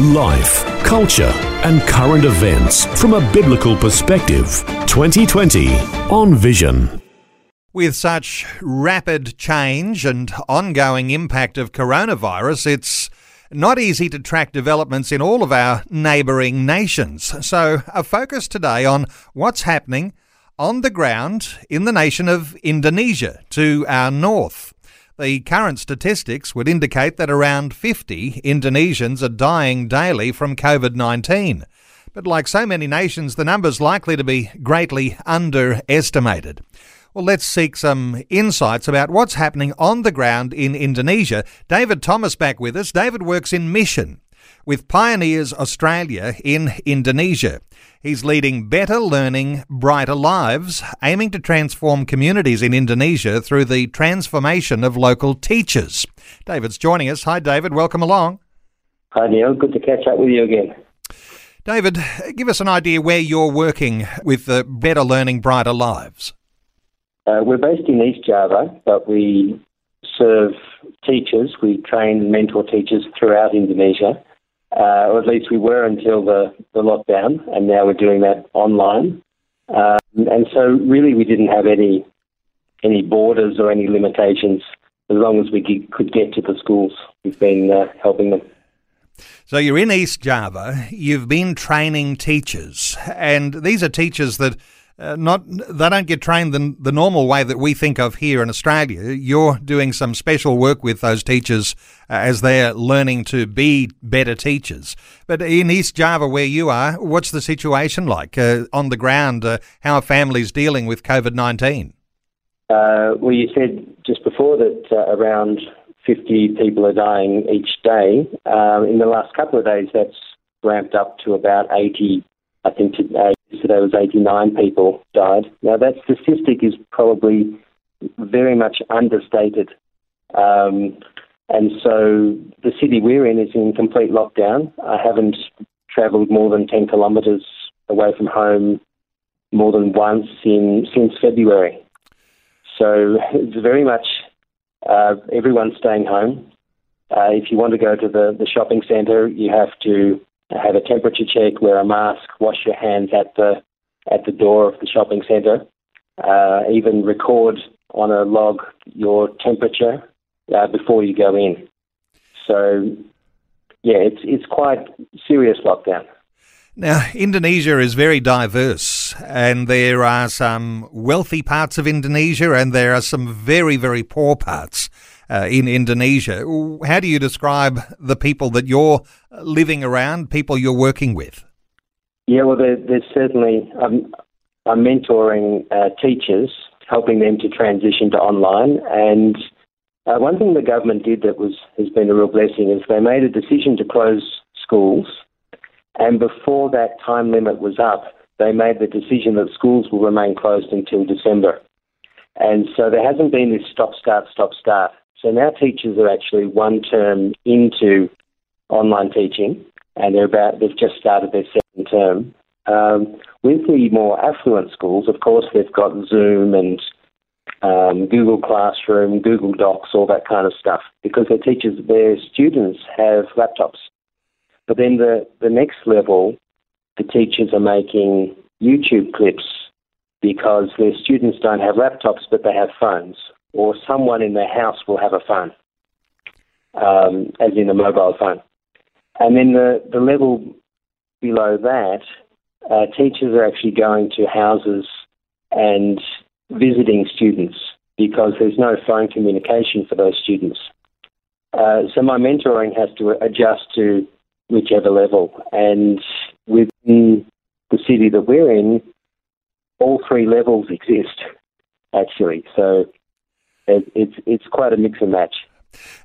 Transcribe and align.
Life, 0.00 0.64
culture, 0.84 1.32
and 1.64 1.82
current 1.82 2.24
events 2.24 2.84
from 3.00 3.14
a 3.14 3.32
biblical 3.32 3.76
perspective. 3.76 4.62
2020 4.86 5.74
on 6.08 6.36
Vision. 6.36 7.02
With 7.72 7.96
such 7.96 8.46
rapid 8.62 9.36
change 9.38 10.04
and 10.04 10.32
ongoing 10.48 11.10
impact 11.10 11.58
of 11.58 11.72
coronavirus, 11.72 12.68
it's 12.68 13.10
not 13.50 13.80
easy 13.80 14.08
to 14.10 14.20
track 14.20 14.52
developments 14.52 15.10
in 15.10 15.20
all 15.20 15.42
of 15.42 15.50
our 15.50 15.82
neighbouring 15.90 16.64
nations. 16.64 17.44
So, 17.44 17.82
a 17.92 18.04
focus 18.04 18.46
today 18.46 18.84
on 18.84 19.06
what's 19.32 19.62
happening 19.62 20.12
on 20.60 20.82
the 20.82 20.90
ground 20.90 21.58
in 21.68 21.86
the 21.86 21.92
nation 21.92 22.28
of 22.28 22.54
Indonesia 22.62 23.40
to 23.50 23.84
our 23.88 24.12
north. 24.12 24.72
The 25.18 25.40
current 25.40 25.80
statistics 25.80 26.54
would 26.54 26.68
indicate 26.68 27.16
that 27.16 27.28
around 27.28 27.74
50 27.74 28.40
Indonesians 28.44 29.20
are 29.20 29.28
dying 29.28 29.88
daily 29.88 30.30
from 30.30 30.54
COVID 30.54 30.94
19. 30.94 31.64
But 32.12 32.24
like 32.24 32.46
so 32.46 32.64
many 32.64 32.86
nations, 32.86 33.34
the 33.34 33.44
number's 33.44 33.80
likely 33.80 34.14
to 34.14 34.22
be 34.22 34.52
greatly 34.62 35.18
underestimated. 35.26 36.60
Well, 37.14 37.24
let's 37.24 37.44
seek 37.44 37.74
some 37.74 38.22
insights 38.30 38.86
about 38.86 39.10
what's 39.10 39.34
happening 39.34 39.72
on 39.76 40.02
the 40.02 40.12
ground 40.12 40.54
in 40.54 40.76
Indonesia. 40.76 41.42
David 41.66 42.00
Thomas 42.00 42.36
back 42.36 42.60
with 42.60 42.76
us. 42.76 42.92
David 42.92 43.24
works 43.24 43.52
in 43.52 43.72
Mission 43.72 44.20
with 44.68 44.86
Pioneers 44.86 45.54
Australia 45.54 46.34
in 46.44 46.72
Indonesia. 46.84 47.62
He's 48.02 48.22
leading 48.22 48.68
Better 48.68 48.98
Learning, 48.98 49.64
Brighter 49.70 50.14
Lives, 50.14 50.82
aiming 51.02 51.30
to 51.30 51.38
transform 51.38 52.04
communities 52.04 52.60
in 52.60 52.74
Indonesia 52.74 53.40
through 53.40 53.64
the 53.64 53.86
transformation 53.86 54.84
of 54.84 54.94
local 54.94 55.34
teachers. 55.34 56.04
David's 56.44 56.76
joining 56.76 57.08
us. 57.08 57.22
Hi, 57.22 57.38
David. 57.38 57.72
Welcome 57.72 58.02
along. 58.02 58.40
Hi, 59.12 59.26
Neil. 59.26 59.54
Good 59.54 59.72
to 59.72 59.80
catch 59.80 60.06
up 60.06 60.18
with 60.18 60.28
you 60.28 60.44
again. 60.44 60.74
David, 61.64 61.96
give 62.36 62.50
us 62.50 62.60
an 62.60 62.68
idea 62.68 63.00
where 63.00 63.18
you're 63.18 63.50
working 63.50 64.06
with 64.22 64.44
the 64.44 64.64
Better 64.68 65.02
Learning, 65.02 65.40
Brighter 65.40 65.72
Lives. 65.72 66.34
Uh, 67.26 67.40
we're 67.42 67.56
based 67.56 67.88
in 67.88 68.02
East 68.02 68.26
Java, 68.26 68.78
but 68.84 69.08
we 69.08 69.64
serve 70.18 70.52
teachers. 71.06 71.56
We 71.62 71.78
train 71.86 72.30
mentor 72.30 72.64
teachers 72.64 73.06
throughout 73.18 73.54
Indonesia 73.54 74.22
uh, 74.78 75.08
or 75.10 75.20
at 75.20 75.26
least 75.26 75.50
we 75.50 75.58
were 75.58 75.84
until 75.84 76.24
the, 76.24 76.54
the 76.72 76.82
lockdown, 76.82 77.40
and 77.54 77.66
now 77.66 77.84
we're 77.84 77.94
doing 77.94 78.20
that 78.20 78.46
online. 78.54 79.22
Um, 79.68 79.98
and 80.14 80.46
so, 80.52 80.60
really, 80.60 81.14
we 81.14 81.24
didn't 81.24 81.48
have 81.48 81.66
any 81.66 82.06
any 82.84 83.02
borders 83.02 83.58
or 83.58 83.72
any 83.72 83.88
limitations 83.88 84.62
as 85.10 85.16
long 85.16 85.40
as 85.40 85.50
we 85.50 85.86
could 85.90 86.12
get 86.12 86.32
to 86.34 86.40
the 86.40 86.56
schools. 86.58 86.92
We've 87.24 87.38
been 87.38 87.70
uh, 87.70 87.86
helping 88.00 88.30
them. 88.30 88.42
So 89.46 89.58
you're 89.58 89.78
in 89.78 89.90
East 89.90 90.20
Java. 90.20 90.86
You've 90.90 91.26
been 91.26 91.54
training 91.54 92.16
teachers, 92.16 92.96
and 93.16 93.54
these 93.64 93.82
are 93.82 93.88
teachers 93.88 94.36
that 94.36 94.56
uh, 94.98 95.16
not 95.16 95.42
they 95.46 95.88
don't 95.88 96.06
get 96.06 96.20
trained 96.20 96.52
the, 96.52 96.74
the 96.78 96.92
normal 96.92 97.28
way 97.28 97.44
that 97.44 97.58
we 97.58 97.72
think 97.74 97.98
of 97.98 98.16
here 98.16 98.42
in 98.42 98.48
Australia. 98.48 99.12
You're 99.12 99.58
doing 99.58 99.92
some 99.92 100.14
special 100.14 100.58
work 100.58 100.82
with 100.82 101.00
those 101.00 101.22
teachers 101.22 101.76
uh, 102.10 102.14
as 102.14 102.40
they're 102.40 102.74
learning 102.74 103.24
to 103.26 103.46
be 103.46 103.90
better 104.02 104.34
teachers. 104.34 104.96
But 105.26 105.40
in 105.40 105.70
East 105.70 105.94
Java, 105.94 106.26
where 106.26 106.44
you 106.44 106.68
are, 106.68 106.94
what's 106.94 107.30
the 107.30 107.40
situation 107.40 108.06
like 108.06 108.36
uh, 108.36 108.64
on 108.72 108.88
the 108.88 108.96
ground? 108.96 109.44
Uh, 109.44 109.58
how 109.80 109.94
are 109.96 110.02
families 110.02 110.50
dealing 110.50 110.86
with 110.86 111.02
COVID 111.02 111.34
nineteen? 111.34 111.94
Well, 112.68 113.32
you 113.32 113.48
said 113.54 113.86
just 114.06 114.22
before 114.24 114.56
that 114.56 114.84
around 114.92 115.60
50 116.06 116.56
people 116.58 116.86
are 116.86 116.92
dying 116.92 117.46
each 117.52 117.68
day. 117.82 118.28
in 118.46 118.98
the 118.98 119.06
last 119.06 119.34
couple 119.34 119.58
of 119.58 119.64
days, 119.64 119.88
that's 119.92 120.16
ramped 120.62 120.94
up 120.94 121.18
to 121.24 121.34
about 121.34 121.66
80 121.72 122.24
I 122.64 122.70
think 122.70 122.96
today, 123.50 123.74
yesterday 123.74 123.80
was 123.80 123.94
89 123.94 124.56
people 124.56 125.02
died. 125.14 125.44
Now 125.62 125.76
that 125.76 125.94
statistic 126.04 126.62
is 126.62 126.74
probably 126.90 127.58
very 128.18 128.54
much 128.54 128.78
understated. 128.90 129.70
Um, 130.34 130.98
and 131.48 131.72
so 131.82 132.36
the 132.62 132.72
city 132.80 133.00
we're 133.00 133.26
in 133.26 133.38
is 133.38 133.50
in 133.54 133.72
complete 133.72 134.10
lockdown. 134.10 134.72
I 134.84 134.96
haven't 135.02 135.36
travelled 135.88 136.30
more 136.30 136.50
than 136.50 136.66
10 136.66 136.88
kilometres 136.88 137.44
away 137.88 138.12
from 138.16 138.26
home 138.26 138.80
more 139.50 139.72
than 139.72 139.92
once 139.92 140.26
in 140.44 140.86
since 140.94 141.12
February. 141.20 141.78
So 142.78 143.16
it's 143.32 143.56
very 143.60 143.84
much 143.84 144.06
uh, 144.88 145.14
staying 145.78 146.06
home. 146.06 146.52
Uh, 147.10 147.30
if 147.30 147.50
you 147.50 147.56
want 147.56 147.72
to 147.72 147.78
go 147.78 147.96
to 147.96 148.08
the, 148.08 148.36
the 148.38 148.46
shopping 148.46 148.82
centre, 148.86 149.26
you 149.26 149.50
have 149.50 149.70
to 149.82 150.20
have 150.50 150.74
a 150.74 150.80
temperature 150.80 151.24
check, 151.24 151.60
wear 151.60 151.78
a 151.78 151.84
mask, 151.84 152.28
wash 152.40 152.64
your 152.64 152.76
hands 152.76 153.10
at 153.12 153.34
the 153.36 153.62
at 154.10 154.24
the 154.24 154.32
door 154.32 154.72
of 154.72 154.80
the 154.80 154.86
shopping 154.86 155.22
centre, 155.28 155.66
uh, 156.24 156.62
even 156.72 157.04
record 157.04 157.58
on 157.92 158.10
a 158.10 158.22
log 158.22 158.62
your 158.86 159.28
temperature 159.40 160.02
uh, 160.54 160.66
before 160.66 161.04
you 161.04 161.14
go 161.14 161.36
in. 161.36 161.68
So, 162.46 162.96
yeah, 163.82 163.98
it's 163.98 164.20
it's 164.24 164.46
quite 164.46 164.86
serious 165.26 165.58
lockdown. 165.64 166.06
Now, 166.80 167.06
Indonesia 167.12 167.80
is 167.80 167.94
very 167.94 168.20
diverse, 168.20 169.12
and 169.26 169.66
there 169.66 170.04
are 170.04 170.28
some 170.28 170.88
wealthy 170.92 171.42
parts 171.42 171.76
of 171.76 171.88
Indonesia, 171.88 172.54
and 172.54 172.72
there 172.72 172.94
are 172.94 173.00
some 173.02 173.34
very, 173.34 173.76
very 173.76 174.04
poor 174.04 174.36
parts 174.36 174.88
uh, 175.28 175.48
in 175.50 175.66
Indonesia. 175.66 176.44
How 176.86 177.00
do 177.00 177.08
you 177.08 177.18
describe 177.18 177.80
the 177.98 178.14
people 178.14 178.50
that 178.50 178.68
you're 178.68 179.00
living 179.42 179.82
around, 179.82 180.30
people 180.30 180.56
you're 180.56 180.72
working 180.72 181.14
with? 181.14 181.44
Yeah, 182.28 182.44
well, 182.44 182.56
there, 182.56 182.76
there's 182.76 183.10
certainly, 183.12 183.68
um, 183.82 184.14
I'm 184.64 184.84
mentoring 184.84 185.66
uh, 185.72 185.88
teachers, 186.00 186.54
helping 186.88 187.18
them 187.18 187.38
to 187.38 187.48
transition 187.48 188.08
to 188.12 188.18
online. 188.18 188.78
And 188.88 189.36
uh, 190.06 190.20
one 190.20 190.38
thing 190.38 190.54
the 190.54 190.62
government 190.62 191.02
did 191.02 191.22
that 191.22 191.38
was 191.38 191.58
has 191.76 191.88
been 191.88 192.08
a 192.08 192.14
real 192.14 192.30
blessing 192.30 192.70
is 192.70 192.86
they 192.88 193.00
made 193.00 193.24
a 193.24 193.28
decision 193.28 193.76
to 193.78 193.84
close 193.84 194.22
schools. 194.62 195.08
And 195.98 196.18
before 196.18 196.70
that 196.70 196.96
time 197.04 197.32
limit 197.32 197.60
was 197.60 197.78
up, 197.78 198.04
they 198.38 198.52
made 198.52 198.78
the 198.78 198.86
decision 198.86 199.34
that 199.34 199.50
schools 199.52 199.88
will 199.90 200.00
remain 200.00 200.34
closed 200.34 200.72
until 200.72 201.04
December. 201.04 201.60
And 202.36 202.68
so 202.76 202.88
there 202.88 203.04
hasn't 203.04 203.32
been 203.32 203.50
this 203.50 203.66
stop, 203.70 203.94
start, 203.94 204.26
stop, 204.30 204.50
start. 204.54 204.92
So 205.20 205.30
now 205.30 205.50
teachers 205.50 205.98
are 205.98 206.08
actually 206.08 206.46
one 206.46 206.82
term 206.82 207.32
into 207.44 208.08
online 208.68 209.10
teaching, 209.10 209.64
and 209.96 210.14
they're 210.14 210.24
about 210.24 210.60
they've 210.60 210.78
just 210.78 210.96
started 210.98 211.32
their 211.32 211.44
second 211.44 211.86
term. 211.90 212.34
Um, 212.66 213.16
with 213.42 213.66
the 213.66 213.88
more 213.90 214.22
affluent 214.24 214.70
schools, 214.72 215.08
of 215.08 215.20
course, 215.20 215.46
they've 215.52 215.72
got 215.72 215.92
Zoom 216.06 216.54
and 216.54 216.80
um, 217.62 218.06
Google 218.06 218.40
Classroom, 218.40 219.20
Google 219.20 219.52
Docs, 219.52 219.90
all 219.94 220.06
that 220.06 220.28
kind 220.28 220.46
of 220.46 220.52
stuff, 220.58 220.82
because 221.02 221.26
their 221.28 221.38
teachers, 221.38 221.78
their 221.88 222.16
students 222.32 222.78
have 222.96 223.24
laptops. 223.36 223.78
But 224.68 224.76
then 224.76 224.98
the, 224.98 225.26
the 225.40 225.48
next 225.48 225.78
level, 225.86 226.36
the 226.98 227.02
teachers 227.02 227.54
are 227.54 227.58
making 227.58 228.36
YouTube 228.62 229.12
clips 229.14 229.44
because 230.20 230.68
their 230.78 230.92
students 231.02 231.38
don't 231.42 231.60
have 231.60 231.76
laptops, 231.76 232.22
but 232.30 232.44
they 232.44 232.52
have 232.52 232.68
phones 232.78 233.16
or 233.54 233.74
someone 233.86 234.20
in 234.22 234.34
their 234.34 234.52
house 234.52 234.76
will 234.86 234.98
have 234.98 235.14
a 235.14 235.20
phone, 235.26 235.52
um, 236.74 237.32
as 237.40 237.56
in 237.56 237.70
a 237.70 237.74
mobile 237.74 238.14
phone. 238.18 238.42
And 239.18 239.36
then 239.36 239.54
the, 239.54 239.82
the 239.90 240.00
level 240.00 240.44
below 241.22 241.56
that, 241.56 242.02
uh, 242.70 242.86
teachers 242.94 243.34
are 243.34 243.46
actually 243.46 243.70
going 243.70 244.10
to 244.16 244.26
houses 244.26 244.86
and 245.50 245.98
visiting 246.50 247.08
students 247.14 247.56
because 247.96 248.34
there's 248.38 248.58
no 248.58 248.76
phone 248.86 249.08
communication 249.08 249.86
for 249.88 249.94
those 249.94 250.20
students. 250.22 250.58
Uh, 251.54 251.82
so 251.94 252.02
my 252.02 252.18
mentoring 252.18 252.76
has 252.78 252.90
to 252.98 253.10
adjust 253.24 253.62
to 253.74 254.06
whichever 254.48 254.90
level. 254.90 255.32
And 255.52 256.00
within 256.46 257.26
the 257.70 257.78
city 257.86 258.08
that 258.10 258.22
we're 258.22 258.50
in, 258.50 258.82
all 259.78 260.02
three 260.08 260.26
levels 260.26 260.66
exist, 260.70 261.20
actually. 261.94 262.44
So 262.56 262.86
it, 263.66 263.90
it's 263.94 264.14
it's 264.26 264.46
quite 264.50 264.72
a 264.72 264.76
mix 264.76 264.98
and 265.00 265.12
match. 265.12 265.34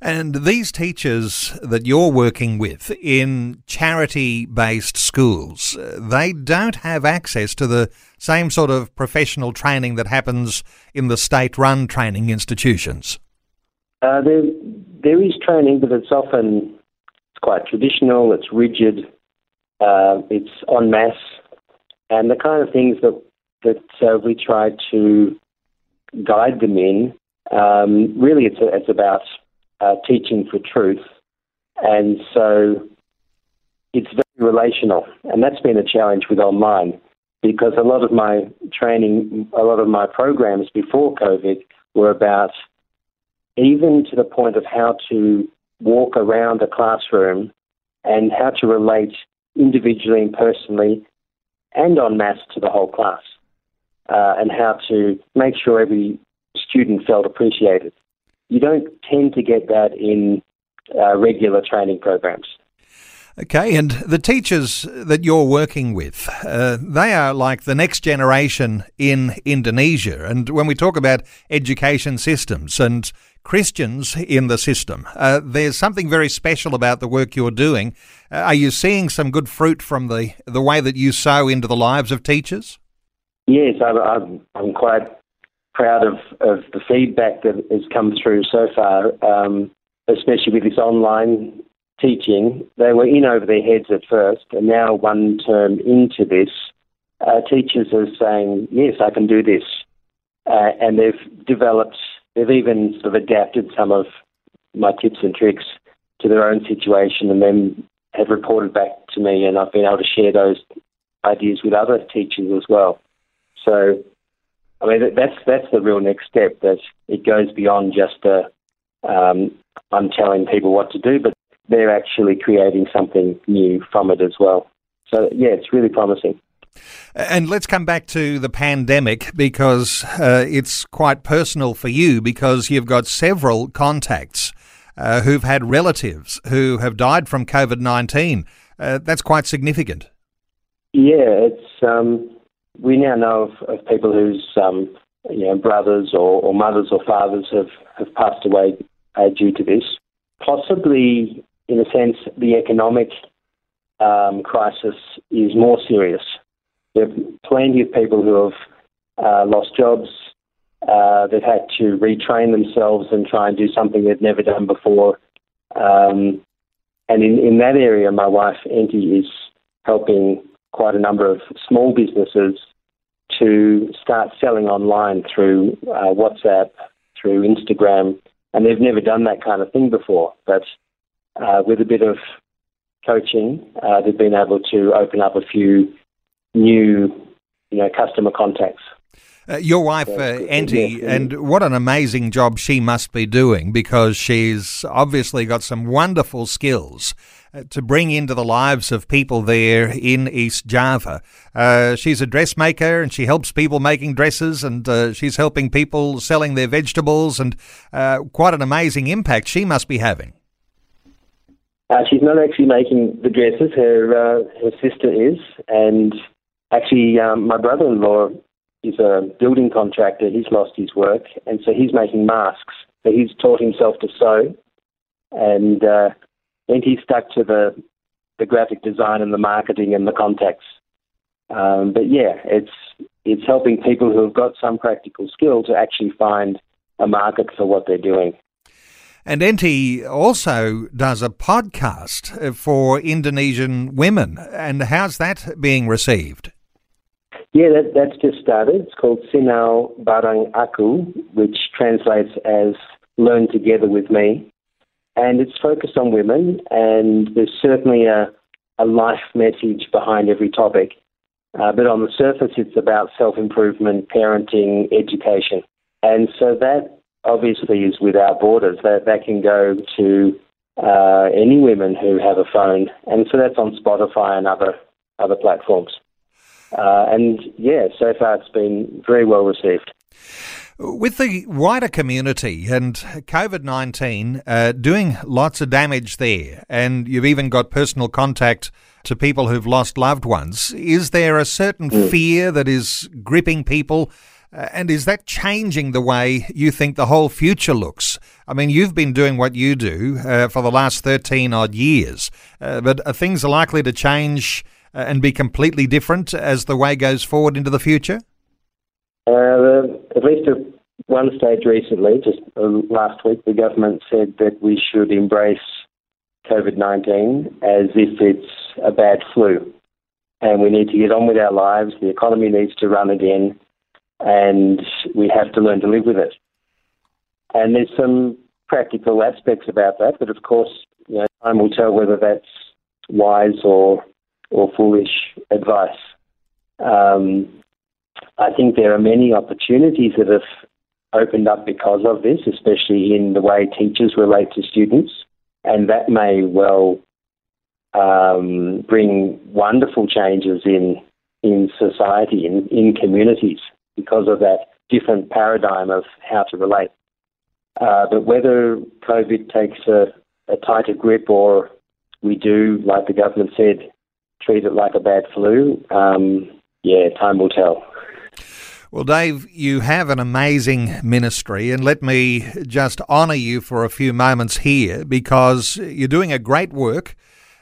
And 0.01 0.43
these 0.43 0.71
teachers 0.71 1.57
that 1.61 1.87
you're 1.87 2.11
working 2.11 2.57
with 2.57 2.91
in 3.01 3.63
charity 3.65 4.45
based 4.45 4.97
schools, 4.97 5.77
uh, 5.77 5.99
they 6.01 6.33
don't 6.33 6.75
have 6.77 7.05
access 7.05 7.55
to 7.55 7.65
the 7.65 7.89
same 8.17 8.49
sort 8.49 8.69
of 8.69 8.93
professional 8.95 9.53
training 9.53 9.95
that 9.95 10.07
happens 10.07 10.63
in 10.93 11.07
the 11.07 11.17
state 11.17 11.57
run 11.57 11.87
training 11.87 12.29
institutions. 12.29 13.19
Uh, 14.01 14.21
there, 14.21 14.43
there 15.01 15.23
is 15.23 15.31
training, 15.41 15.79
but 15.79 15.93
it's 15.93 16.11
often 16.11 16.77
quite 17.43 17.67
traditional, 17.67 18.33
it's 18.33 18.51
rigid, 18.51 19.05
uh, 19.79 20.21
it's 20.29 20.49
en 20.75 20.89
masse, 20.89 21.13
and 22.09 22.31
the 22.31 22.35
kind 22.35 22.65
of 22.65 22.73
things 22.73 22.97
that, 23.01 23.21
that 23.63 23.83
uh, 24.01 24.17
we 24.17 24.33
try 24.33 24.69
to 24.91 25.35
guide 26.25 26.59
them 26.59 26.77
in 26.77 27.13
um, 27.51 28.19
really 28.19 28.45
it's, 28.45 28.59
a, 28.59 28.67
it's 28.75 28.89
about 28.89 29.21
uh, 29.81 29.95
teaching 30.07 30.47
for 30.49 30.59
truth. 30.59 31.05
And 31.81 32.17
so 32.33 32.87
it's 33.93 34.07
very 34.11 34.51
relational. 34.51 35.05
And 35.23 35.43
that's 35.43 35.59
been 35.59 35.77
a 35.77 35.83
challenge 35.83 36.25
with 36.29 36.39
online 36.39 36.99
because 37.41 37.73
a 37.77 37.83
lot 37.83 38.03
of 38.03 38.11
my 38.11 38.43
training, 38.71 39.49
a 39.57 39.63
lot 39.63 39.79
of 39.79 39.87
my 39.87 40.07
programs 40.07 40.69
before 40.73 41.15
COVID 41.15 41.57
were 41.93 42.09
about 42.09 42.51
even 43.57 44.05
to 44.09 44.15
the 44.15 44.23
point 44.23 44.55
of 44.55 44.63
how 44.65 44.97
to 45.09 45.47
walk 45.83 46.15
around 46.15 46.61
a 46.61 46.67
classroom 46.67 47.51
and 48.03 48.31
how 48.31 48.49
to 48.49 48.67
relate 48.67 49.13
individually 49.55 50.21
and 50.21 50.33
personally 50.33 51.05
and 51.75 51.97
en 51.97 52.17
masse 52.17 52.37
to 52.53 52.59
the 52.59 52.69
whole 52.69 52.87
class, 52.87 53.21
uh, 54.09 54.35
and 54.37 54.51
how 54.51 54.77
to 54.87 55.19
make 55.35 55.55
sure 55.61 55.79
every 55.79 56.19
student 56.55 57.05
felt 57.05 57.25
appreciated. 57.25 57.93
You 58.49 58.59
don't 58.59 58.87
tend 59.09 59.33
to 59.33 59.41
get 59.41 59.67
that 59.67 59.89
in 59.97 60.41
uh, 60.95 61.17
regular 61.17 61.61
training 61.67 61.99
programs. 61.99 62.47
Okay, 63.41 63.75
and 63.75 63.89
the 63.89 64.19
teachers 64.19 64.83
that 64.83 65.23
you're 65.23 65.45
working 65.45 65.95
with, 65.95 66.29
uh, 66.45 66.77
they 66.79 67.15
are 67.15 67.33
like 67.33 67.63
the 67.63 67.73
next 67.73 68.01
generation 68.01 68.83
in 68.99 69.33
Indonesia. 69.43 70.23
And 70.23 70.49
when 70.49 70.67
we 70.67 70.75
talk 70.75 70.95
about 70.95 71.23
education 71.49 72.19
systems 72.19 72.79
and 72.79 73.11
Christians 73.43 74.15
in 74.15 74.49
the 74.49 74.59
system, 74.59 75.07
uh, 75.15 75.41
there's 75.43 75.75
something 75.75 76.07
very 76.07 76.29
special 76.29 76.75
about 76.75 76.99
the 76.99 77.07
work 77.07 77.35
you're 77.35 77.49
doing. 77.49 77.95
Uh, 78.31 78.35
are 78.35 78.53
you 78.53 78.69
seeing 78.69 79.09
some 79.09 79.31
good 79.31 79.49
fruit 79.49 79.81
from 79.81 80.09
the, 80.09 80.33
the 80.45 80.61
way 80.61 80.79
that 80.79 80.95
you 80.95 81.11
sow 81.11 81.47
into 81.47 81.67
the 81.67 81.75
lives 81.75 82.11
of 82.11 82.21
teachers? 82.21 82.77
Yes, 83.47 83.81
I'm, 83.83 83.97
I'm, 83.97 84.41
I'm 84.53 84.73
quite 84.73 85.07
proud 85.73 86.05
of, 86.05 86.13
of 86.39 86.59
the 86.71 86.81
feedback 86.87 87.41
that 87.41 87.55
has 87.71 87.81
come 87.91 88.13
through 88.21 88.43
so 88.51 88.67
far, 88.75 89.11
um, 89.25 89.71
especially 90.07 90.53
with 90.53 90.63
this 90.63 90.77
online 90.77 91.63
teaching. 92.03 92.67
They 92.77 92.91
were 92.91 93.07
in 93.07 93.23
over 93.25 93.45
their 93.45 93.63
heads 93.63 93.85
at 93.89 94.05
first, 94.09 94.45
and 94.51 94.67
now 94.67 94.93
one 94.93 95.39
term 95.45 95.79
into 95.79 96.25
this, 96.25 96.49
uh, 97.25 97.39
teachers 97.49 97.87
are 97.93 98.07
saying, 98.19 98.67
yes, 98.71 98.95
I 98.99 99.09
can 99.09 99.27
do 99.27 99.41
this. 99.41 99.63
Uh, 100.45 100.71
and 100.81 100.99
they've 100.99 101.45
developed, 101.45 101.97
they've 102.35 102.49
even 102.51 102.99
sort 103.01 103.15
of 103.15 103.23
adapted 103.23 103.71
some 103.77 103.91
of 103.91 104.05
my 104.75 104.91
tips 105.01 105.19
and 105.23 105.33
tricks 105.33 105.63
to 106.19 106.27
their 106.27 106.49
own 106.49 106.65
situation 106.67 107.29
and 107.29 107.41
then 107.41 107.83
have 108.13 108.27
reported 108.27 108.73
back 108.73 108.91
to 109.13 109.21
me, 109.21 109.45
and 109.45 109.57
I've 109.57 109.71
been 109.71 109.85
able 109.85 109.97
to 109.97 110.03
share 110.03 110.33
those 110.33 110.57
ideas 111.23 111.61
with 111.63 111.73
other 111.73 111.99
teachers 112.13 112.51
as 112.55 112.63
well. 112.67 112.99
So 113.63 114.03
I 114.83 114.85
mean, 114.85 115.15
that's 115.15 115.39
that's 115.47 115.67
the 115.71 115.81
real 115.81 116.01
next 116.01 116.27
step. 116.27 116.59
That 116.61 116.79
it 117.07 117.25
goes 117.25 117.51
beyond 117.53 117.93
just 117.93 118.25
a, 118.25 118.51
um, 119.07 119.51
I'm 119.91 120.09
telling 120.09 120.45
people 120.45 120.73
what 120.73 120.91
to 120.91 120.99
do, 120.99 121.19
but 121.19 121.33
they're 121.69 121.95
actually 121.95 122.35
creating 122.35 122.87
something 122.93 123.39
new 123.47 123.83
from 123.91 124.11
it 124.11 124.21
as 124.21 124.33
well. 124.39 124.67
So 125.13 125.29
yeah, 125.31 125.49
it's 125.49 125.71
really 125.71 125.89
promising. 125.89 126.39
And 127.13 127.49
let's 127.49 127.67
come 127.67 127.85
back 127.85 128.07
to 128.07 128.39
the 128.39 128.49
pandemic 128.49 129.31
because 129.35 130.03
uh, 130.19 130.45
it's 130.47 130.85
quite 130.85 131.23
personal 131.23 131.75
for 131.75 131.87
you 131.87 132.19
because 132.19 132.71
you've 132.71 132.87
got 132.87 133.05
several 133.05 133.67
contacts 133.67 134.51
uh, 134.97 135.21
who've 135.21 135.43
had 135.43 135.69
relatives 135.69 136.41
who 136.49 136.79
have 136.79 136.97
died 136.97 137.29
from 137.29 137.45
COVID 137.45 137.79
19. 137.79 138.45
Uh, 138.79 138.99
that's 139.01 139.21
quite 139.21 139.45
significant. 139.45 140.09
Yeah, 140.93 141.47
it's 141.49 141.83
um, 141.83 142.35
we 142.79 142.97
now 142.97 143.15
know 143.15 143.43
of, 143.43 143.69
of 143.69 143.85
people 143.85 144.11
whose 144.11 144.47
um, 144.61 144.95
you 145.29 145.45
know, 145.45 145.55
brothers 145.55 146.11
or, 146.13 146.41
or, 146.41 146.53
mothers 146.53 146.89
or 146.91 147.03
fathers 147.05 147.47
have, 147.51 147.69
have 147.97 148.13
passed 148.15 148.45
away 148.45 148.77
uh, 149.15 149.29
due 149.35 149.51
to 149.53 149.63
this. 149.63 149.83
Possibly, 150.45 151.43
in 151.67 151.79
a 151.79 151.85
sense, 151.85 152.17
the 152.37 152.55
economic 152.55 153.09
um, 153.99 154.43
crisis 154.43 154.95
is 155.31 155.55
more 155.55 155.79
serious. 155.87 156.21
There 156.93 157.05
are 157.05 157.15
plenty 157.45 157.81
of 157.81 157.91
people 157.91 158.21
who 158.21 158.43
have 158.43 158.59
uh, 159.17 159.45
lost 159.47 159.75
jobs. 159.77 160.09
Uh, 160.87 161.27
they've 161.27 161.41
had 161.41 161.65
to 161.77 161.97
retrain 161.97 162.51
themselves 162.51 163.07
and 163.11 163.25
try 163.25 163.47
and 163.47 163.57
do 163.57 163.67
something 163.69 164.03
they've 164.03 164.21
never 164.21 164.41
done 164.41 164.67
before. 164.67 165.19
Um, 165.75 166.41
and 167.09 167.23
in, 167.23 167.39
in 167.39 167.57
that 167.59 167.75
area, 167.75 168.11
my 168.11 168.27
wife, 168.27 168.57
Enti, 168.65 169.19
is 169.19 169.25
helping 169.83 170.43
quite 170.71 170.95
a 170.95 170.99
number 170.99 171.29
of 171.29 171.41
small 171.67 171.93
businesses 171.93 172.59
to 173.39 173.91
start 174.01 174.29
selling 174.39 174.65
online 174.65 175.23
through 175.33 175.77
uh, 175.83 176.13
WhatsApp, 176.13 176.71
through 177.19 177.47
Instagram, 177.47 178.19
and 178.53 178.65
they've 178.65 178.79
never 178.79 179.01
done 179.01 179.23
that 179.23 179.43
kind 179.43 179.61
of 179.61 179.71
thing 179.71 179.89
before. 179.89 180.33
But 180.45 180.63
uh, 181.35 181.63
with 181.65 181.81
a 181.81 181.85
bit 181.85 182.01
of 182.01 182.17
coaching, 183.05 183.73
uh, 183.81 184.01
they've 184.01 184.17
been 184.17 184.33
able 184.33 184.59
to 184.71 184.93
open 184.93 185.21
up 185.21 185.35
a 185.35 185.41
few 185.41 185.93
new, 186.53 187.11
you 187.71 187.77
know, 187.77 187.89
customer 187.95 188.31
contacts. 188.35 188.83
Uh, 189.47 189.57
your 189.57 189.83
wife, 189.83 190.07
uh, 190.07 190.39
Enti, 190.39 191.03
and 191.03 191.49
what 191.49 191.61
an 191.61 191.73
amazing 191.73 192.31
job 192.31 192.57
she 192.57 192.79
must 192.79 193.11
be 193.11 193.25
doing 193.25 193.73
because 193.73 194.15
she's 194.15 194.85
obviously 194.85 195.45
got 195.45 195.61
some 195.61 195.85
wonderful 195.85 196.45
skills 196.45 197.13
uh, 197.53 197.63
to 197.69 197.81
bring 197.81 198.09
into 198.09 198.33
the 198.33 198.45
lives 198.45 198.89
of 198.89 199.09
people 199.09 199.41
there 199.41 199.89
in 199.89 200.29
East 200.29 200.65
Java. 200.65 201.21
Uh, 201.53 201.95
she's 201.97 202.21
a 202.21 202.25
dressmaker 202.25 203.01
and 203.01 203.11
she 203.11 203.25
helps 203.25 203.51
people 203.51 203.81
making 203.81 204.15
dresses 204.15 204.63
and 204.63 204.87
uh, 204.87 205.11
she's 205.11 205.35
helping 205.35 205.69
people 205.69 206.21
selling 206.21 206.55
their 206.55 206.67
vegetables 206.67 207.37
and 207.37 207.57
uh, 207.91 208.19
quite 208.31 208.53
an 208.53 208.61
amazing 208.61 209.07
impact 209.07 209.49
she 209.49 209.65
must 209.65 209.89
be 209.89 209.97
having. 209.97 210.31
She's 212.09 212.21
not 212.21 212.37
actually 212.37 212.65
making 212.65 213.19
the 213.21 213.29
dresses, 213.29 213.71
her, 213.75 214.43
her 214.61 214.71
sister 214.81 215.11
is, 215.11 215.37
and 215.67 216.13
actually 216.71 217.19
um, 217.19 217.47
my 217.47 217.57
brother-in-law 217.57 218.29
is 218.83 218.99
a 218.99 219.21
building 219.39 219.69
contractor. 219.73 220.29
He's 220.29 220.51
lost 220.51 220.71
his 220.75 220.95
work, 220.95 221.23
and 221.45 221.59
so 221.65 221.71
he's 221.73 221.93
making 221.93 222.25
masks. 222.25 222.73
So 223.03 223.11
he's 223.11 223.29
taught 223.41 223.61
himself 223.61 223.95
to 224.01 224.07
sew, 224.17 224.55
and 225.31 225.83
uh, 225.83 226.09
and 226.67 226.83
he's 226.83 226.99
stuck 227.03 227.29
to 227.31 227.43
the 227.43 227.75
the 228.39 228.45
graphic 228.45 228.81
design 228.81 229.21
and 229.21 229.33
the 229.33 229.37
marketing 229.37 229.93
and 229.93 230.07
the 230.07 230.11
contacts. 230.11 230.65
Um, 231.49 231.93
but 231.93 232.09
yeah, 232.09 232.35
it's 232.45 232.71
it's 233.25 233.45
helping 233.45 233.81
people 233.81 234.11
who 234.11 234.23
have 234.23 234.33
got 234.33 234.53
some 234.59 234.77
practical 234.77 235.27
skill 235.31 235.63
to 235.63 235.75
actually 235.75 236.11
find 236.17 236.59
a 236.99 237.07
market 237.07 237.47
for 237.55 237.65
what 237.65 237.85
they're 237.87 237.97
doing. 237.97 238.33
And 239.25 239.41
Enti 239.41 240.07
also 240.07 240.87
does 240.95 241.21
a 241.21 241.29
podcast 241.29 242.55
for 242.55 242.99
Indonesian 242.99 243.95
women. 243.95 244.37
And 244.51 244.83
how's 244.83 245.17
that 245.17 245.55
being 245.61 245.87
received? 245.87 246.51
Yeah, 247.53 247.69
that, 247.69 247.91
that's 247.93 248.19
just 248.21 248.41
started. 248.41 248.81
It's 248.81 248.95
called 248.95 249.19
Sinau 249.33 249.91
Bareng 250.03 250.51
Aku, 250.55 251.03
which 251.33 251.55
translates 251.77 252.31
as 252.43 252.75
Learn 253.17 253.47
Together 253.49 253.87
with 253.87 254.09
Me. 254.09 254.51
And 255.15 255.39
it's 255.39 255.57
focused 255.61 255.95
on 255.95 256.11
women, 256.11 256.59
and 256.71 257.29
there's 257.35 257.53
certainly 257.61 258.05
a, 258.05 258.31
a 258.79 258.85
life 258.85 259.21
message 259.35 259.87
behind 259.91 260.29
every 260.29 260.49
topic. 260.49 260.93
Uh, 261.57 261.71
but 261.71 261.85
on 261.85 262.01
the 262.01 262.11
surface, 262.17 262.51
it's 262.57 262.75
about 262.75 263.09
self 263.17 263.37
improvement, 263.37 264.09
parenting, 264.09 264.87
education. 264.91 265.61
And 266.01 266.29
so 266.39 266.57
that 266.59 266.97
obviously 267.25 267.79
is 267.83 267.99
without 267.99 268.39
borders. 268.39 268.77
That, 268.83 269.05
that 269.05 269.25
can 269.25 269.41
go 269.41 269.75
to 269.97 270.39
uh, 270.81 271.29
any 271.35 271.59
women 271.59 271.95
who 271.95 272.19
have 272.19 272.37
a 272.37 272.45
phone. 272.51 272.89
And 273.07 273.27
so 273.31 273.37
that's 273.37 273.57
on 273.57 273.77
Spotify 273.83 274.37
and 274.37 274.47
other, 274.47 274.75
other 275.19 275.35
platforms. 275.35 275.91
Uh, 276.77 277.05
and 277.09 277.39
yeah, 277.57 277.87
so 277.99 278.13
far 278.17 278.35
it's 278.35 278.49
been 278.49 279.03
very 279.05 279.25
well 279.25 279.43
received. 279.43 279.93
With 280.79 281.17
the 281.17 281.45
wider 281.45 281.87
community 281.87 282.65
and 282.67 282.95
COVID 282.95 283.63
19 283.63 284.41
uh, 284.47 284.71
doing 284.71 285.17
lots 285.23 285.61
of 285.61 285.69
damage 285.69 286.17
there, 286.17 286.63
and 286.67 287.07
you've 287.07 287.25
even 287.25 287.49
got 287.49 287.69
personal 287.69 288.07
contact 288.07 288.71
to 289.03 289.15
people 289.15 289.49
who've 289.49 289.67
lost 289.67 289.99
loved 289.99 290.25
ones, 290.25 290.73
is 290.73 291.11
there 291.11 291.37
a 291.37 291.45
certain 291.45 291.91
mm. 291.91 292.09
fear 292.09 292.51
that 292.51 292.67
is 292.67 293.07
gripping 293.21 293.63
people 293.63 294.11
Uh, 294.53 294.69
and 294.71 294.91
is 294.91 295.05
that 295.05 295.25
changing 295.25 295.91
the 295.91 296.01
way 296.01 296.45
you 296.53 296.69
think 296.69 296.95
the 296.95 297.07
whole 297.07 297.27
future 297.27 297.73
looks? 297.73 298.19
I 298.47 298.53
mean, 298.53 298.69
you've 298.69 298.93
been 298.93 299.11
doing 299.11 299.37
what 299.37 299.55
you 299.55 299.75
do 299.75 300.19
uh, 300.23 300.47
for 300.47 300.61
the 300.61 300.71
last 300.71 301.03
13 301.03 301.53
odd 301.53 301.73
years, 301.73 302.29
uh, 302.61 302.81
but 302.81 303.05
are 303.07 303.13
things 303.13 303.43
likely 303.43 303.81
to 303.81 303.91
change 303.91 304.63
uh, 304.93 305.05
and 305.07 305.21
be 305.21 305.31
completely 305.31 305.87
different 305.87 306.33
as 306.35 306.65
the 306.65 306.77
way 306.77 306.95
goes 306.95 307.23
forward 307.23 307.57
into 307.57 307.71
the 307.71 307.79
future? 307.79 308.19
Uh, 309.25 309.83
at 310.15 310.23
least 310.23 310.47
at 310.47 310.57
one 311.07 311.31
stage 311.35 311.65
recently, 311.65 312.21
just 312.23 312.39
last 312.55 313.25
week, 313.25 313.43
the 313.45 313.53
government 313.53 314.03
said 314.09 314.35
that 314.37 314.61
we 314.61 314.79
should 314.79 315.11
embrace 315.11 315.57
COVID 316.49 316.77
19 316.77 317.47
as 317.63 317.89
if 317.95 318.21
it's 318.21 318.51
a 318.85 318.91
bad 318.91 319.19
flu. 319.33 319.73
And 320.41 320.61
we 320.61 320.69
need 320.69 320.89
to 320.89 320.97
get 320.97 321.11
on 321.11 321.25
with 321.25 321.37
our 321.37 321.53
lives. 321.53 321.93
The 322.01 322.09
economy 322.09 322.49
needs 322.49 322.75
to 322.75 322.89
run 322.89 323.09
again 323.09 323.57
and 324.23 324.81
we 325.13 325.31
have 325.33 325.51
to 325.53 325.61
learn 325.61 325.81
to 325.81 325.87
live 325.87 326.05
with 326.05 326.17
it. 326.17 326.33
And 327.53 327.75
there's 327.75 327.91
some 327.97 328.37
practical 328.67 329.21
aspects 329.21 329.67
about 329.67 329.99
that, 329.99 330.13
but 330.19 330.29
of 330.29 330.41
course, 330.43 330.71
you 331.07 331.17
know, 331.17 331.25
time 331.43 331.59
will 331.59 331.69
tell 331.69 331.91
whether 331.91 332.17
that's 332.17 332.47
wise 333.09 333.63
or 333.63 334.03
or 334.49 334.71
foolish 334.77 335.35
advice. 335.51 335.97
Um, 336.79 337.47
I 338.37 338.51
think 338.55 338.75
there 338.75 338.93
are 338.93 338.99
many 338.99 339.33
opportunities 339.33 340.13
that 340.17 340.27
have 340.27 340.41
opened 341.13 341.47
up 341.47 341.65
because 341.65 342.01
of 342.05 342.23
this, 342.23 342.39
especially 342.47 343.15
in 343.15 343.33
the 343.33 343.41
way 343.41 343.67
teachers 343.77 344.13
relate 344.17 344.51
to 344.55 344.61
students, 344.61 345.11
and 345.63 345.89
that 345.89 346.07
may 346.07 346.43
well 346.43 346.99
um, 347.93 348.85
bring 348.87 349.39
wonderful 349.51 350.07
changes 350.07 350.61
in 350.65 351.01
in 351.43 351.69
society, 351.77 352.45
in, 352.45 352.67
in 352.69 352.95
communities 352.95 353.59
because 353.95 354.27
of 354.27 354.39
that 354.39 354.67
different 354.89 355.29
paradigm 355.29 355.89
of 355.89 356.03
how 356.29 356.43
to 356.51 356.57
relate. 356.57 356.89
Uh, 357.81 358.05
but 358.09 358.25
whether 358.25 358.77
COVID 359.07 359.51
takes 359.51 359.79
a, 359.87 360.05
a 360.51 360.57
tighter 360.57 360.93
grip 360.93 361.29
or 361.29 361.69
we 362.21 362.35
do, 362.35 362.79
like 362.85 363.07
the 363.07 363.13
government 363.13 363.51
said, 363.57 363.89
treat 364.41 364.65
it 364.65 364.73
like 364.73 364.93
a 364.95 364.99
bad 364.99 365.23
flu, 365.33 365.83
um, 365.89 366.49
yeah, 366.83 367.09
time 367.19 367.37
will 367.39 367.49
tell. 367.49 367.83
Well, 368.91 369.03
Dave, 369.03 369.49
you 369.49 369.79
have 369.79 370.11
an 370.11 370.19
amazing 370.19 370.99
ministry, 371.01 371.71
and 371.71 371.83
let 371.83 372.03
me 372.03 372.47
just 372.67 373.01
honour 373.09 373.33
you 373.33 373.59
for 373.59 373.83
a 373.83 373.89
few 373.89 374.13
moments 374.13 374.57
here 374.57 375.03
because 375.03 375.77
you're 375.77 376.07
doing 376.07 376.31
a 376.31 376.37
great 376.37 376.71
work, 376.71 377.15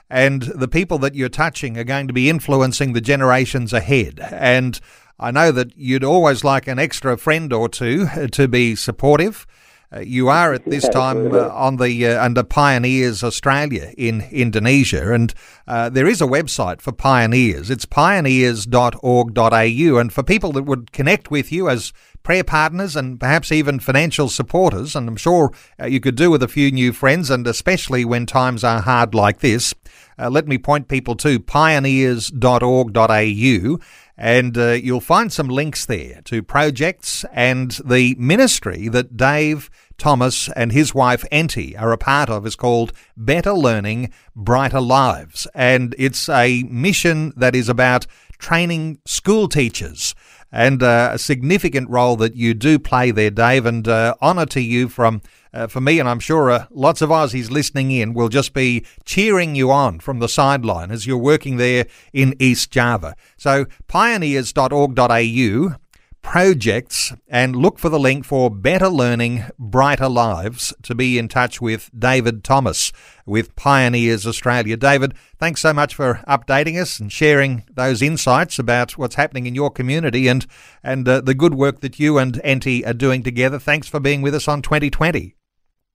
and 0.10 0.42
the 0.42 0.68
people 0.68 0.98
that 0.98 1.16
you're 1.16 1.30
touching 1.30 1.78
are 1.78 1.86
going 1.86 2.08
to 2.08 2.14
be 2.14 2.30
influencing 2.30 2.92
the 2.92 3.00
generations 3.00 3.72
ahead. 3.72 4.20
And 4.20 4.82
I 5.22 5.30
know 5.30 5.52
that 5.52 5.78
you'd 5.78 6.04
always 6.04 6.44
like 6.44 6.68
an 6.68 6.80
extra 6.80 7.16
friend 7.16 7.54
or 7.54 7.70
two 7.70 8.08
uh, 8.12 8.26
to 8.28 8.48
be 8.48 8.76
supportive. 8.76 9.46
Uh, 9.94 10.00
you 10.00 10.30
are 10.30 10.54
at 10.54 10.64
this 10.66 10.88
time 10.90 11.32
uh, 11.34 11.50
on 11.50 11.76
the 11.76 12.08
uh, 12.08 12.24
under 12.24 12.44
Pioneers 12.44 13.24
Australia 13.24 13.94
in 13.98 14.22
Indonesia, 14.32 15.14
and 15.14 15.34
uh, 15.68 15.90
there 15.90 16.08
is 16.08 16.22
a 16.22 16.26
website 16.26 16.82
for 16.82 16.92
Pioneers. 16.92 17.70
It's 17.70 17.86
pioneers.org.au, 17.86 19.98
and 19.98 20.14
for 20.14 20.24
people 20.24 20.52
that 20.54 20.64
would 20.64 20.92
connect 20.92 21.30
with 21.30 21.52
you 21.52 21.70
as 21.70 21.94
prayer 22.24 22.44
partners 22.44 22.96
and 22.96 23.20
perhaps 23.20 23.52
even 23.52 23.80
financial 23.80 24.30
supporters, 24.30 24.96
and 24.96 25.10
I'm 25.10 25.18
sure 25.18 25.52
uh, 25.80 25.86
you 25.88 26.00
could 26.00 26.16
do 26.16 26.32
with 26.32 26.42
a 26.42 26.48
few 26.48 26.72
new 26.72 26.94
friends, 26.94 27.30
and 27.30 27.46
especially 27.46 28.06
when 28.06 28.26
times 28.26 28.64
are 28.64 28.82
hard 28.82 29.14
like 29.14 29.42
this. 29.42 29.76
let 30.18 30.48
me 30.48 30.58
point 30.58 30.88
people 30.88 31.16
to 31.16 31.40
pioneers.org.au 31.40 33.80
and 34.22 34.56
uh, 34.56 34.74
you'll 34.74 35.02
find 35.02 35.34
some 35.34 35.48
links 35.48 35.88
there 35.88 36.22
to 36.26 36.44
projects 36.44 37.26
and 37.34 37.72
the 37.84 38.14
ministry 38.20 38.88
that 38.88 39.18
Dave 39.18 39.68
Thomas 39.98 40.48
and 40.50 40.72
his 40.72 40.94
wife 40.94 41.26
Enty 41.32 41.76
are 41.82 41.92
a 41.92 41.98
part 41.98 42.30
of 42.30 42.46
is 42.46 42.56
called 42.56 42.94
Better 43.18 43.52
Learning, 43.52 44.14
Brighter 44.36 44.80
Lives. 44.80 45.48
And 45.56 45.96
it's 45.98 46.30
a 46.30 46.62
mission 46.70 47.34
that 47.36 47.56
is 47.56 47.68
about 47.68 48.06
training 48.38 49.00
school 49.06 49.48
teachers 49.48 50.14
and 50.52 50.84
uh, 50.84 51.10
a 51.14 51.18
significant 51.18 51.90
role 51.90 52.16
that 52.18 52.36
you 52.36 52.54
do 52.54 52.78
play 52.78 53.10
there, 53.10 53.32
Dave. 53.32 53.66
And 53.66 53.88
uh, 53.88 54.14
honour 54.22 54.46
to 54.48 54.62
you 54.62 54.88
from 54.88 55.24
uh, 55.54 55.68
for 55.68 55.82
me, 55.82 56.00
and 56.00 56.08
I'm 56.08 56.20
sure 56.20 56.50
uh, 56.50 56.66
lots 56.72 57.02
of 57.02 57.10
Aussies 57.10 57.52
listening 57.52 57.92
in 57.92 58.14
will 58.14 58.30
just 58.30 58.54
be 58.54 58.86
cheering 59.06 59.56
you 59.56 59.72
on 59.72 60.00
from 60.00 60.20
the 60.20 60.30
sideline 60.30 60.92
as 60.92 61.06
you're 61.06 61.18
working 61.18 61.58
there 61.58 61.86
in 62.14 62.36
East 62.40 62.72
Java. 62.72 63.16
So 63.38 63.66
pioneers.org.au 63.88 65.76
projects 66.22 67.14
and 67.28 67.56
look 67.56 67.80
for 67.80 67.90
the 67.90 68.00
link 68.00 68.26
for 68.26 68.50
Better 68.50 68.88
Learning, 68.88 69.46
Brighter 69.58 70.10
Lives 70.10 70.74
to 70.84 70.96
be 70.96 71.18
in 71.18 71.28
touch 71.28 71.60
with 71.60 71.90
David 71.98 72.44
Thomas 72.44 72.92
with 73.26 73.56
Pioneers 73.56 74.28
Australia. 74.28 74.78
David, 74.78 75.14
thanks 75.40 75.62
so 75.62 75.74
much 75.74 75.96
for 75.96 76.22
updating 76.28 76.80
us 76.80 77.00
and 77.00 77.12
sharing 77.12 77.64
those 77.72 78.02
insights 78.02 78.60
about 78.60 78.98
what's 78.98 79.16
happening 79.16 79.46
in 79.46 79.56
your 79.56 79.72
community 79.72 80.28
and, 80.28 80.46
and 80.84 81.08
uh, 81.08 81.22
the 81.22 81.34
good 81.34 81.56
work 81.56 81.82
that 81.82 82.00
you 82.00 82.18
and 82.18 82.36
Enty 82.36 82.86
are 82.86 82.94
doing 82.94 83.24
together. 83.24 83.60
Thanks 83.60 83.88
for 83.88 84.00
being 84.00 84.22
with 84.22 84.36
us 84.36 84.48
on 84.48 84.62
2020. 84.62 85.36